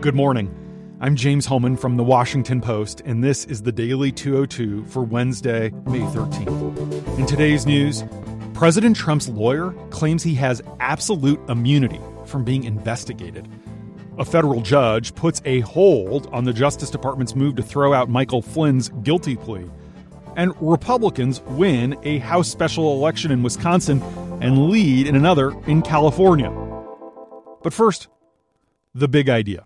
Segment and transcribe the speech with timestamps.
[0.00, 0.54] Good morning.
[1.00, 5.70] I'm James Hohmann from The Washington Post, and this is the Daily 202 for Wednesday,
[5.86, 7.18] May 13th.
[7.18, 8.04] In today's news,
[8.54, 13.48] President Trump's lawyer claims he has absolute immunity from being investigated.
[14.18, 18.40] A federal judge puts a hold on the Justice Department's move to throw out Michael
[18.40, 19.68] Flynn's guilty plea.
[20.36, 24.00] And Republicans win a House special election in Wisconsin
[24.40, 26.52] and lead in another in California.
[27.64, 28.06] But first,
[28.94, 29.64] the big idea.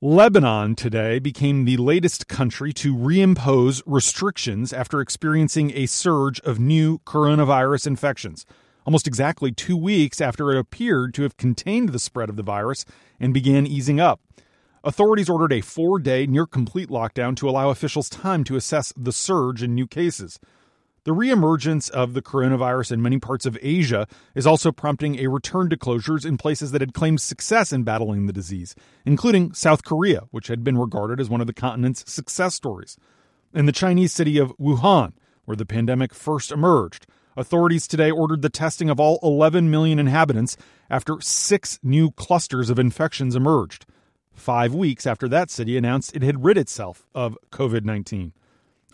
[0.00, 7.00] Lebanon today became the latest country to reimpose restrictions after experiencing a surge of new
[7.00, 8.46] coronavirus infections,
[8.86, 12.84] almost exactly two weeks after it appeared to have contained the spread of the virus
[13.18, 14.20] and began easing up.
[14.84, 19.10] Authorities ordered a four day, near complete lockdown to allow officials time to assess the
[19.10, 20.38] surge in new cases.
[21.08, 25.70] The reemergence of the coronavirus in many parts of Asia is also prompting a return
[25.70, 28.74] to closures in places that had claimed success in battling the disease,
[29.06, 32.98] including South Korea, which had been regarded as one of the continent's success stories.
[33.54, 35.14] In the Chinese city of Wuhan,
[35.46, 37.06] where the pandemic first emerged,
[37.38, 40.58] authorities today ordered the testing of all 11 million inhabitants
[40.90, 43.86] after six new clusters of infections emerged.
[44.34, 48.34] Five weeks after that city announced it had rid itself of COVID 19.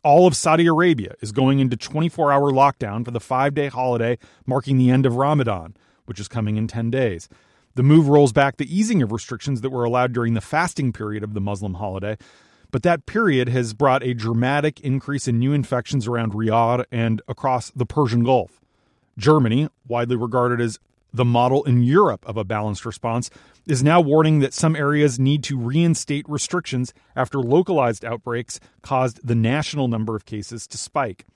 [0.04, 4.18] All of Saudi Arabia is going into 24 hour lockdown for the five day holiday
[4.44, 5.74] marking the end of Ramadan,
[6.04, 7.26] which is coming in 10 days.
[7.74, 11.24] The move rolls back the easing of restrictions that were allowed during the fasting period
[11.24, 12.18] of the Muslim holiday,
[12.70, 17.70] but that period has brought a dramatic increase in new infections around Riyadh and across
[17.70, 18.60] the Persian Gulf.
[19.16, 20.78] Germany, widely regarded as
[21.14, 23.30] the model in Europe of a balanced response,
[23.66, 29.34] is now warning that some areas need to reinstate restrictions after localized outbreaks caused the
[29.34, 31.26] national number of cases to spike.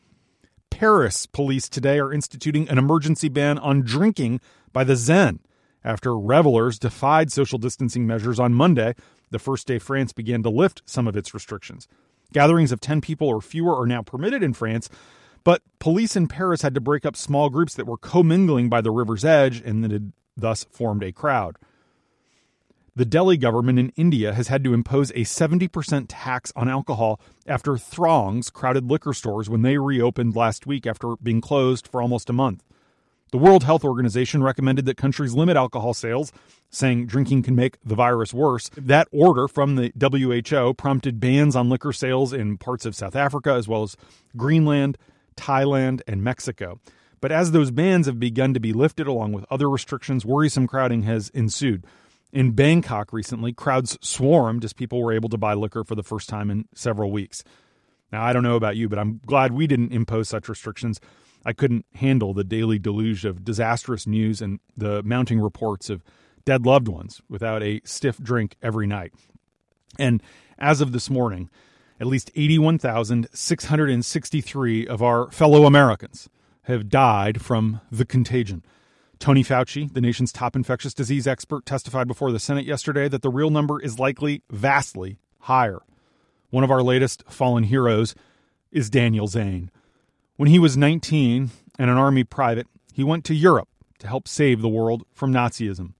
[0.70, 4.40] Paris police today are instituting an emergency ban on drinking
[4.72, 5.38] by the Seine
[5.84, 8.94] after revelers defied social distancing measures on Monday,
[9.30, 11.88] the first day France began to lift some of its restrictions.
[12.32, 14.90] Gatherings of 10 people or fewer are now permitted in France,
[15.44, 18.90] but police in Paris had to break up small groups that were commingling by the
[18.90, 21.56] river's edge and that had thus formed a crowd.
[22.98, 27.78] The Delhi government in India has had to impose a 70% tax on alcohol after
[27.78, 32.32] throngs crowded liquor stores when they reopened last week after being closed for almost a
[32.32, 32.64] month.
[33.30, 36.32] The World Health Organization recommended that countries limit alcohol sales,
[36.70, 38.68] saying drinking can make the virus worse.
[38.76, 43.52] That order from the WHO prompted bans on liquor sales in parts of South Africa
[43.52, 43.96] as well as
[44.36, 44.98] Greenland,
[45.36, 46.80] Thailand, and Mexico.
[47.20, 51.04] But as those bans have begun to be lifted along with other restrictions, worrisome crowding
[51.04, 51.86] has ensued.
[52.32, 56.28] In Bangkok recently, crowds swarmed as people were able to buy liquor for the first
[56.28, 57.42] time in several weeks.
[58.12, 61.00] Now, I don't know about you, but I'm glad we didn't impose such restrictions.
[61.44, 66.02] I couldn't handle the daily deluge of disastrous news and the mounting reports of
[66.44, 69.12] dead loved ones without a stiff drink every night.
[69.98, 70.22] And
[70.58, 71.48] as of this morning,
[72.00, 76.28] at least 81,663 of our fellow Americans
[76.62, 78.64] have died from the contagion.
[79.18, 83.30] Tony Fauci, the nation's top infectious disease expert, testified before the Senate yesterday that the
[83.30, 85.80] real number is likely vastly higher.
[86.50, 88.14] One of our latest fallen heroes
[88.70, 89.70] is Daniel Zane.
[90.36, 93.68] When he was 19 and an Army private, he went to Europe
[93.98, 95.94] to help save the world from Nazism.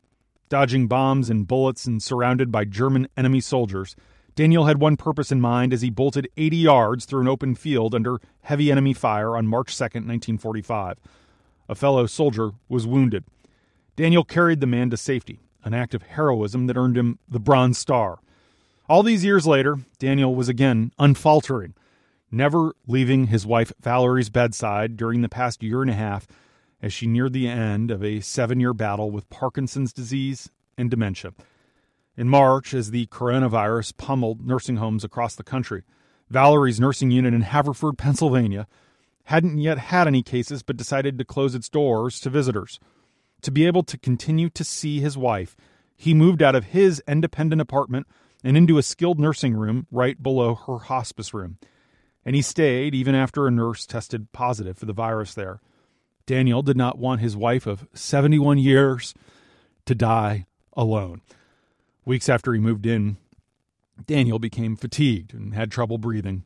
[0.49, 3.97] Dodging bombs and bullets and surrounded by German enemy soldiers,
[4.35, 7.95] Daniel had one purpose in mind as he bolted 80 yards through an open field
[7.95, 10.99] under heavy enemy fire on March 2, 1945.
[11.69, 13.25] A fellow soldier was wounded.
[13.97, 17.79] Daniel carried the man to safety, an act of heroism that earned him the Bronze
[17.79, 18.21] Star.
[18.89, 21.75] All these years later, Daniel was again unfaltering,
[22.31, 26.27] never leaving his wife Valerie's bedside during the past year and a half
[26.81, 31.33] as she neared the end of a seven year battle with Parkinson's disease and dementia.
[32.17, 35.83] In March, as the coronavirus pummeled nursing homes across the country,
[36.31, 38.67] Valerie's nursing unit in Haverford, Pennsylvania,
[39.29, 42.81] hadn't yet had any cases but decided to close its doors to visitors.
[43.43, 45.55] To be able to continue to see his wife,
[45.95, 48.07] he moved out of his independent apartment
[48.43, 51.59] and into a skilled nursing room right below her hospice room.
[52.25, 55.61] And he stayed even after a nurse tested positive for the virus there.
[56.25, 59.13] Daniel did not want his wife of 71 years
[59.85, 61.21] to die alone.
[62.07, 63.19] Weeks after he moved in,
[64.07, 66.45] Daniel became fatigued and had trouble breathing.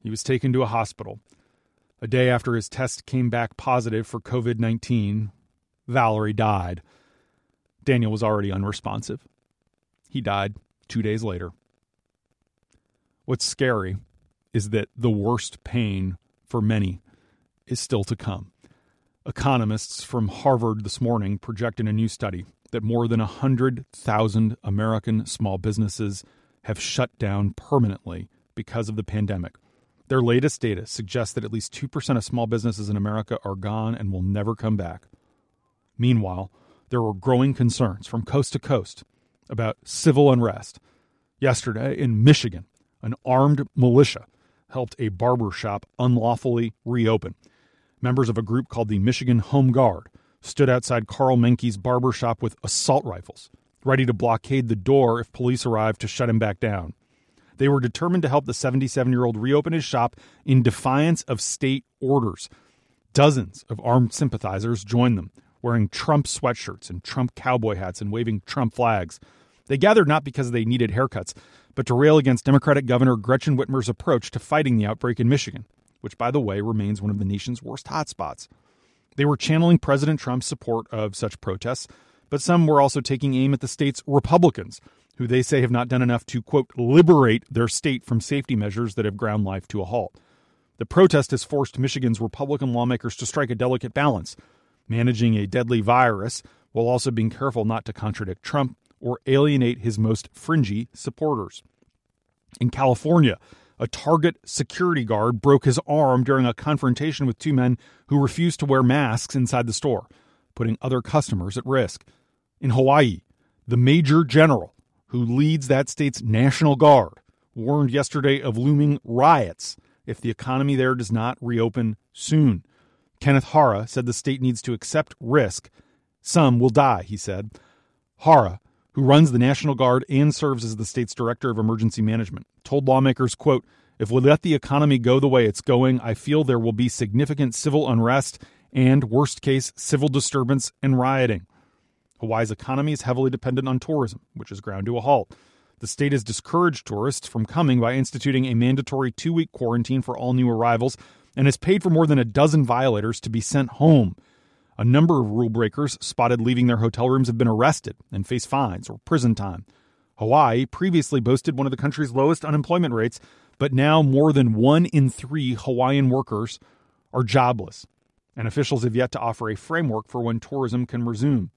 [0.00, 1.18] He was taken to a hospital.
[2.02, 5.32] A day after his test came back positive for COVID 19,
[5.86, 6.82] Valerie died.
[7.84, 9.26] Daniel was already unresponsive.
[10.08, 10.56] He died
[10.88, 11.50] two days later.
[13.26, 13.96] What's scary
[14.52, 16.16] is that the worst pain
[16.46, 17.02] for many
[17.66, 18.52] is still to come.
[19.26, 25.26] Economists from Harvard this morning project in a new study that more than 100,000 American
[25.26, 26.24] small businesses
[26.64, 29.54] have shut down permanently because of the pandemic.
[30.10, 33.94] Their latest data suggests that at least 2% of small businesses in America are gone
[33.94, 35.04] and will never come back.
[35.96, 36.50] Meanwhile,
[36.88, 39.04] there were growing concerns from coast to coast
[39.48, 40.80] about civil unrest.
[41.38, 42.64] Yesterday in Michigan,
[43.02, 44.26] an armed militia
[44.70, 47.36] helped a barber shop unlawfully reopen.
[48.02, 50.08] Members of a group called the Michigan Home Guard
[50.40, 53.48] stood outside Karl Manke's barber shop with assault rifles,
[53.84, 56.94] ready to blockade the door if police arrived to shut him back down.
[57.60, 60.16] They were determined to help the 77 year old reopen his shop
[60.46, 62.48] in defiance of state orders.
[63.12, 65.30] Dozens of armed sympathizers joined them,
[65.60, 69.20] wearing Trump sweatshirts and Trump cowboy hats and waving Trump flags.
[69.66, 71.34] They gathered not because they needed haircuts,
[71.74, 75.66] but to rail against Democratic Governor Gretchen Whitmer's approach to fighting the outbreak in Michigan,
[76.00, 78.48] which, by the way, remains one of the nation's worst hotspots.
[79.16, 81.88] They were channeling President Trump's support of such protests,
[82.30, 84.80] but some were also taking aim at the state's Republicans
[85.20, 88.94] who they say have not done enough to, quote, liberate their state from safety measures
[88.94, 90.18] that have ground life to a halt.
[90.78, 94.34] The protest has forced Michigan's Republican lawmakers to strike a delicate balance,
[94.88, 99.98] managing a deadly virus while also being careful not to contradict Trump or alienate his
[99.98, 101.62] most fringy supporters.
[102.58, 103.36] In California,
[103.78, 107.76] a Target security guard broke his arm during a confrontation with two men
[108.06, 110.06] who refused to wear masks inside the store,
[110.54, 112.06] putting other customers at risk.
[112.58, 113.20] In Hawaii,
[113.68, 114.74] the Major General
[115.10, 117.14] who leads that state's National Guard,
[117.54, 119.76] warned yesterday of looming riots
[120.06, 122.64] if the economy there does not reopen soon.
[123.20, 125.68] Kenneth Hara said the state needs to accept risk.
[126.22, 127.50] Some will die, he said.
[128.18, 128.60] Hara,
[128.92, 132.86] who runs the National Guard and serves as the state's director of emergency management, told
[132.86, 133.64] lawmakers, quote,
[133.98, 136.88] if we let the economy go the way it's going, I feel there will be
[136.88, 138.40] significant civil unrest
[138.72, 141.46] and, worst case, civil disturbance and rioting.
[142.20, 145.34] Hawaii's economy is heavily dependent on tourism, which is ground to a halt.
[145.80, 150.16] The state has discouraged tourists from coming by instituting a mandatory two week quarantine for
[150.16, 150.96] all new arrivals
[151.36, 154.14] and has paid for more than a dozen violators to be sent home.
[154.76, 158.46] A number of rule breakers spotted leaving their hotel rooms have been arrested and face
[158.46, 159.64] fines or prison time.
[160.16, 163.18] Hawaii previously boasted one of the country's lowest unemployment rates,
[163.58, 166.58] but now more than one in three Hawaiian workers
[167.12, 167.86] are jobless,
[168.36, 171.50] and officials have yet to offer a framework for when tourism can resume.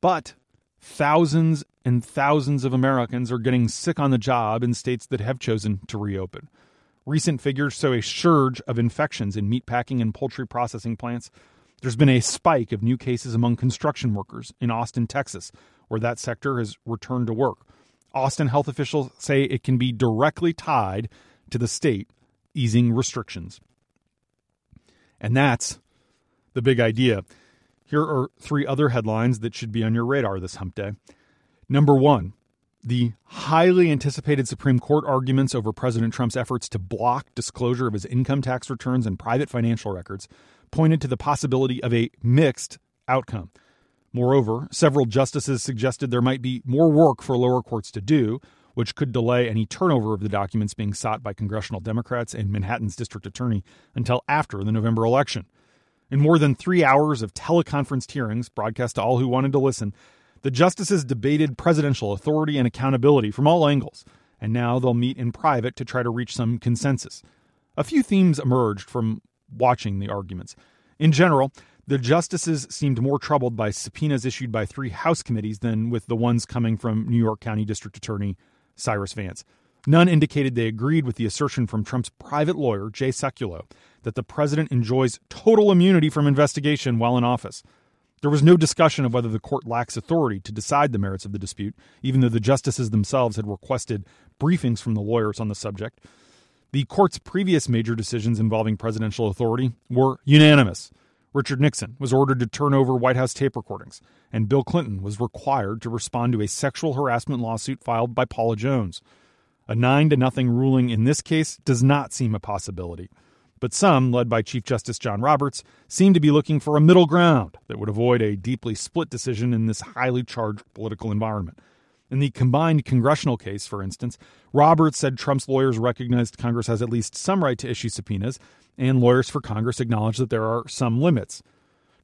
[0.00, 0.34] But
[0.80, 5.38] thousands and thousands of Americans are getting sick on the job in states that have
[5.38, 6.48] chosen to reopen.
[7.06, 11.30] Recent figures show a surge of infections in meatpacking and poultry processing plants.
[11.80, 15.50] There's been a spike of new cases among construction workers in Austin, Texas,
[15.88, 17.58] where that sector has returned to work.
[18.12, 21.08] Austin health officials say it can be directly tied
[21.50, 22.10] to the state
[22.54, 23.60] easing restrictions.
[25.20, 25.78] And that's
[26.54, 27.22] the big idea.
[27.88, 30.92] Here are three other headlines that should be on your radar this hump day.
[31.70, 32.34] Number one,
[32.84, 38.04] the highly anticipated Supreme Court arguments over President Trump's efforts to block disclosure of his
[38.04, 40.28] income tax returns and private financial records
[40.70, 43.50] pointed to the possibility of a mixed outcome.
[44.12, 48.38] Moreover, several justices suggested there might be more work for lower courts to do,
[48.74, 52.96] which could delay any turnover of the documents being sought by congressional Democrats and Manhattan's
[52.96, 53.64] district attorney
[53.94, 55.46] until after the November election.
[56.10, 59.92] In more than three hours of teleconferenced hearings, broadcast to all who wanted to listen,
[60.42, 64.04] the justices debated presidential authority and accountability from all angles,
[64.40, 67.22] and now they'll meet in private to try to reach some consensus.
[67.76, 69.20] A few themes emerged from
[69.54, 70.56] watching the arguments.
[70.98, 71.52] In general,
[71.86, 76.16] the justices seemed more troubled by subpoenas issued by three House committees than with the
[76.16, 78.36] ones coming from New York County District Attorney
[78.76, 79.44] Cyrus Vance.
[79.86, 83.64] None indicated they agreed with the assertion from Trump's private lawyer, Jay Sekulow,
[84.02, 87.62] that the president enjoys total immunity from investigation while in office.
[88.20, 91.32] There was no discussion of whether the court lacks authority to decide the merits of
[91.32, 94.04] the dispute, even though the justices themselves had requested
[94.40, 96.00] briefings from the lawyers on the subject.
[96.72, 100.90] The court's previous major decisions involving presidential authority were unanimous.
[101.32, 104.00] Richard Nixon was ordered to turn over White House tape recordings,
[104.32, 108.56] and Bill Clinton was required to respond to a sexual harassment lawsuit filed by Paula
[108.56, 109.00] Jones.
[109.70, 113.10] A 9 to nothing ruling in this case does not seem a possibility.
[113.60, 117.04] But some, led by Chief Justice John Roberts, seem to be looking for a middle
[117.04, 121.58] ground that would avoid a deeply split decision in this highly charged political environment.
[122.10, 124.16] In the combined congressional case, for instance,
[124.54, 128.38] Roberts said Trump's lawyers recognized Congress has at least some right to issue subpoenas,
[128.78, 131.42] and lawyers for Congress acknowledge that there are some limits.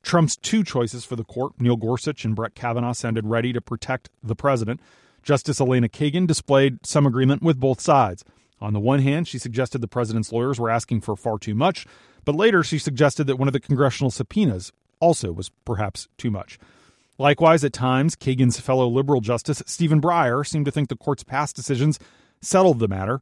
[0.02, 4.10] Trump's two choices for the court, Neil Gorsuch and Brett Kavanaugh, sounded ready to protect
[4.22, 4.80] the president.
[5.24, 8.24] Justice Elena Kagan displayed some agreement with both sides.
[8.60, 11.86] On the one hand, she suggested the president's lawyers were asking for far too much,
[12.24, 16.58] but later she suggested that one of the congressional subpoenas also was perhaps too much.
[17.18, 21.54] Likewise, at times, Kagan's fellow liberal justice, Stephen Breyer, seemed to think the court's past
[21.54, 21.98] decisions
[22.40, 23.20] settled the matter,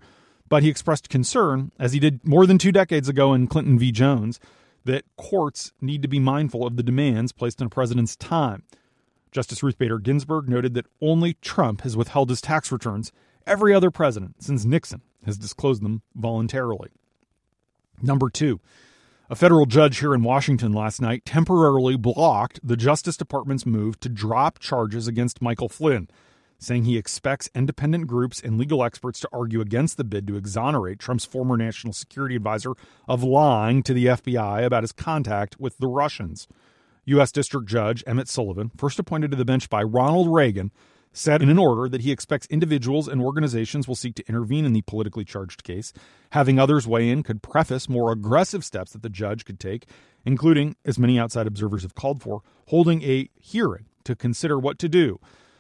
[0.49, 3.93] but he expressed concern, as he did more than two decades ago in Clinton v.
[3.93, 4.41] Jones,
[4.85, 8.63] that courts need to be mindful of the demands placed on a president's time.
[9.33, 13.13] Justice Ruth Bader Ginsburg noted that only Trump has withheld his tax returns.
[13.47, 16.91] Every other president since Nixon has disclosed them voluntarily.
[18.03, 18.61] Number two,
[19.31, 24.11] a federal judge here in Washington last night temporarily blocked the Justice Department's move to
[24.11, 26.09] drop charges against Michael Flynn,
[26.59, 30.99] saying he expects independent groups and legal experts to argue against the bid to exonerate
[30.99, 32.73] Trump's former national security advisor
[33.09, 36.47] of lying to the FBI about his contact with the Russians.
[37.07, 37.33] U.S.
[37.33, 40.71] District Judge Emmett Sullivan, first appointed to the bench by Ronald Reagan,
[41.13, 44.73] said in an order that he expects individuals and organizations will seek to intervene in
[44.73, 45.93] the politically charged case.
[46.31, 49.87] Having others weigh in could preface more aggressive steps that the judge could take,
[50.25, 54.89] including, as many outside observers have called for, holding a hearing to consider what to
[54.89, 55.19] do.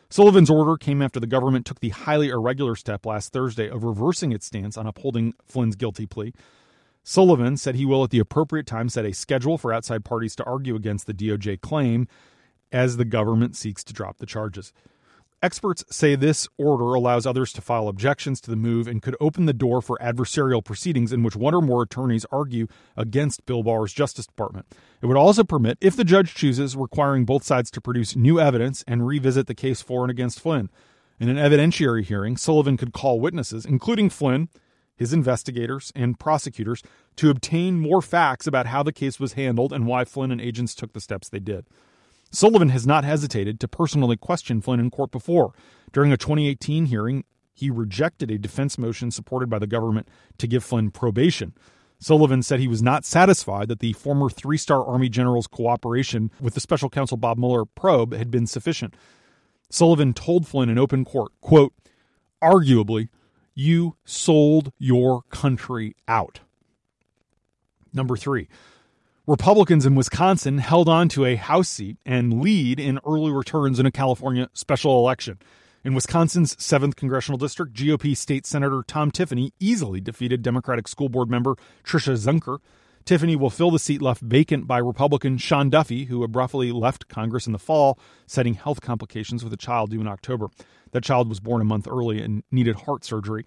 [0.09, 4.31] Sullivan's order came after the government took the highly irregular step last Thursday of reversing
[4.31, 6.33] its stance on upholding Flynn's guilty plea.
[7.05, 10.45] Sullivan said he will, at the appropriate time, set a schedule for outside parties to
[10.45, 12.07] argue against the DOJ claim
[12.71, 14.73] as the government seeks to drop the charges.
[15.43, 19.47] Experts say this order allows others to file objections to the move and could open
[19.47, 23.93] the door for adversarial proceedings in which one or more attorneys argue against Bill Barr's
[23.93, 24.67] Justice Department.
[25.01, 28.85] It would also permit, if the judge chooses, requiring both sides to produce new evidence
[28.87, 30.71] and revisit the case for and against Flynn.
[31.19, 34.49] In an evidentiary hearing, Sullivan could call witnesses, including Flynn,
[35.03, 36.81] his investigators, and prosecutors,
[37.17, 40.77] to obtain more facts about how the case was handled and why Flynn and agents
[40.77, 41.67] took the steps they did.
[42.31, 45.55] Sullivan has not hesitated to personally question Flynn in court before.
[45.93, 50.07] During a 2018 hearing, he rejected a defense motion supported by the government
[50.39, 51.53] to give Flynn probation.
[51.99, 56.55] Sullivan said he was not satisfied that the former three star Army general's cooperation with
[56.55, 58.95] the special counsel Bob Mueller probe had been sufficient.
[59.69, 61.73] Sullivan told Flynn in open court, quote,
[62.41, 63.09] arguably,
[63.55, 66.41] you sold your country out.
[67.93, 68.49] Number three,
[69.27, 73.87] Republicans in Wisconsin held on to a House seat and lead in early returns in
[73.87, 75.39] a California special election.
[75.85, 81.29] In Wisconsin's 7th congressional district, GOP State Senator Tom Tiffany easily defeated Democratic school board
[81.29, 82.59] member Tricia Zunker.
[83.05, 87.47] Tiffany will fill the seat left vacant by Republican Sean Duffy, who abruptly left Congress
[87.47, 90.49] in the fall, citing health complications with a child due in October.
[90.93, 93.47] That child was born a month early and needed heart surgery.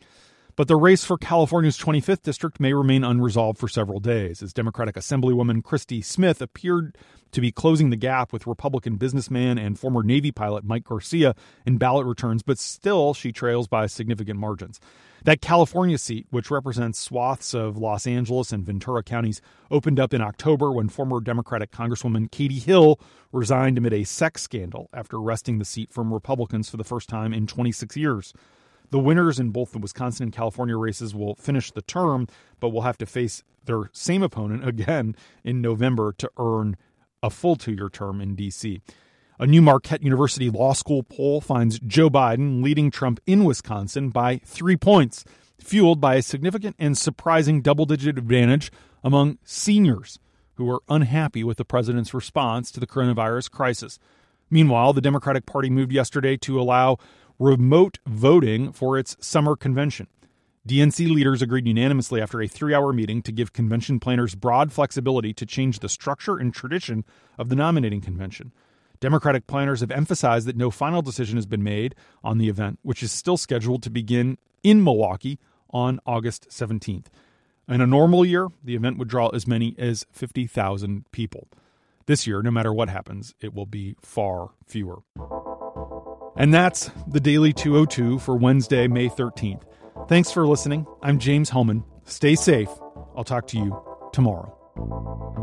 [0.55, 4.95] But the race for California's 25th district may remain unresolved for several days, as Democratic
[4.95, 6.97] Assemblywoman Christy Smith appeared
[7.31, 11.35] to be closing the gap with Republican businessman and former Navy pilot Mike Garcia
[11.65, 14.79] in ballot returns, but still she trails by significant margins.
[15.25, 19.41] That California seat, which represents swaths of Los Angeles and Ventura counties,
[19.71, 22.99] opened up in October when former Democratic Congresswoman Katie Hill
[23.31, 27.33] resigned amid a sex scandal after wresting the seat from Republicans for the first time
[27.33, 28.33] in 26 years.
[28.91, 32.27] The winners in both the Wisconsin and California races will finish the term,
[32.59, 36.77] but will have to face their same opponent again in November to earn
[37.23, 38.79] a full two year term in D.C.
[39.37, 44.37] A new Marquette University Law School poll finds Joe Biden leading Trump in Wisconsin by
[44.45, 45.25] three points,
[45.59, 48.71] fueled by a significant and surprising double digit advantage
[49.03, 50.19] among seniors
[50.53, 53.99] who are unhappy with the president's response to the coronavirus crisis.
[54.49, 56.97] Meanwhile, the Democratic Party moved yesterday to allow
[57.37, 60.07] remote voting for its summer convention.
[60.65, 65.33] DNC leaders agreed unanimously after a three hour meeting to give convention planners broad flexibility
[65.33, 67.03] to change the structure and tradition
[67.37, 68.53] of the nominating convention.
[69.05, 71.93] Democratic planners have emphasized that no final decision has been made
[72.23, 75.37] on the event, which is still scheduled to begin in Milwaukee
[75.69, 77.05] on August 17th.
[77.67, 81.47] In a normal year, the event would draw as many as 50,000 people.
[82.07, 85.03] This year, no matter what happens, it will be far fewer.
[86.35, 89.61] And that's the Daily 202 for Wednesday, May 13th.
[90.07, 90.87] Thanks for listening.
[91.03, 91.83] I'm James Hohmann.
[92.05, 92.69] Stay safe.
[93.15, 93.79] I'll talk to you
[94.13, 95.34] tomorrow.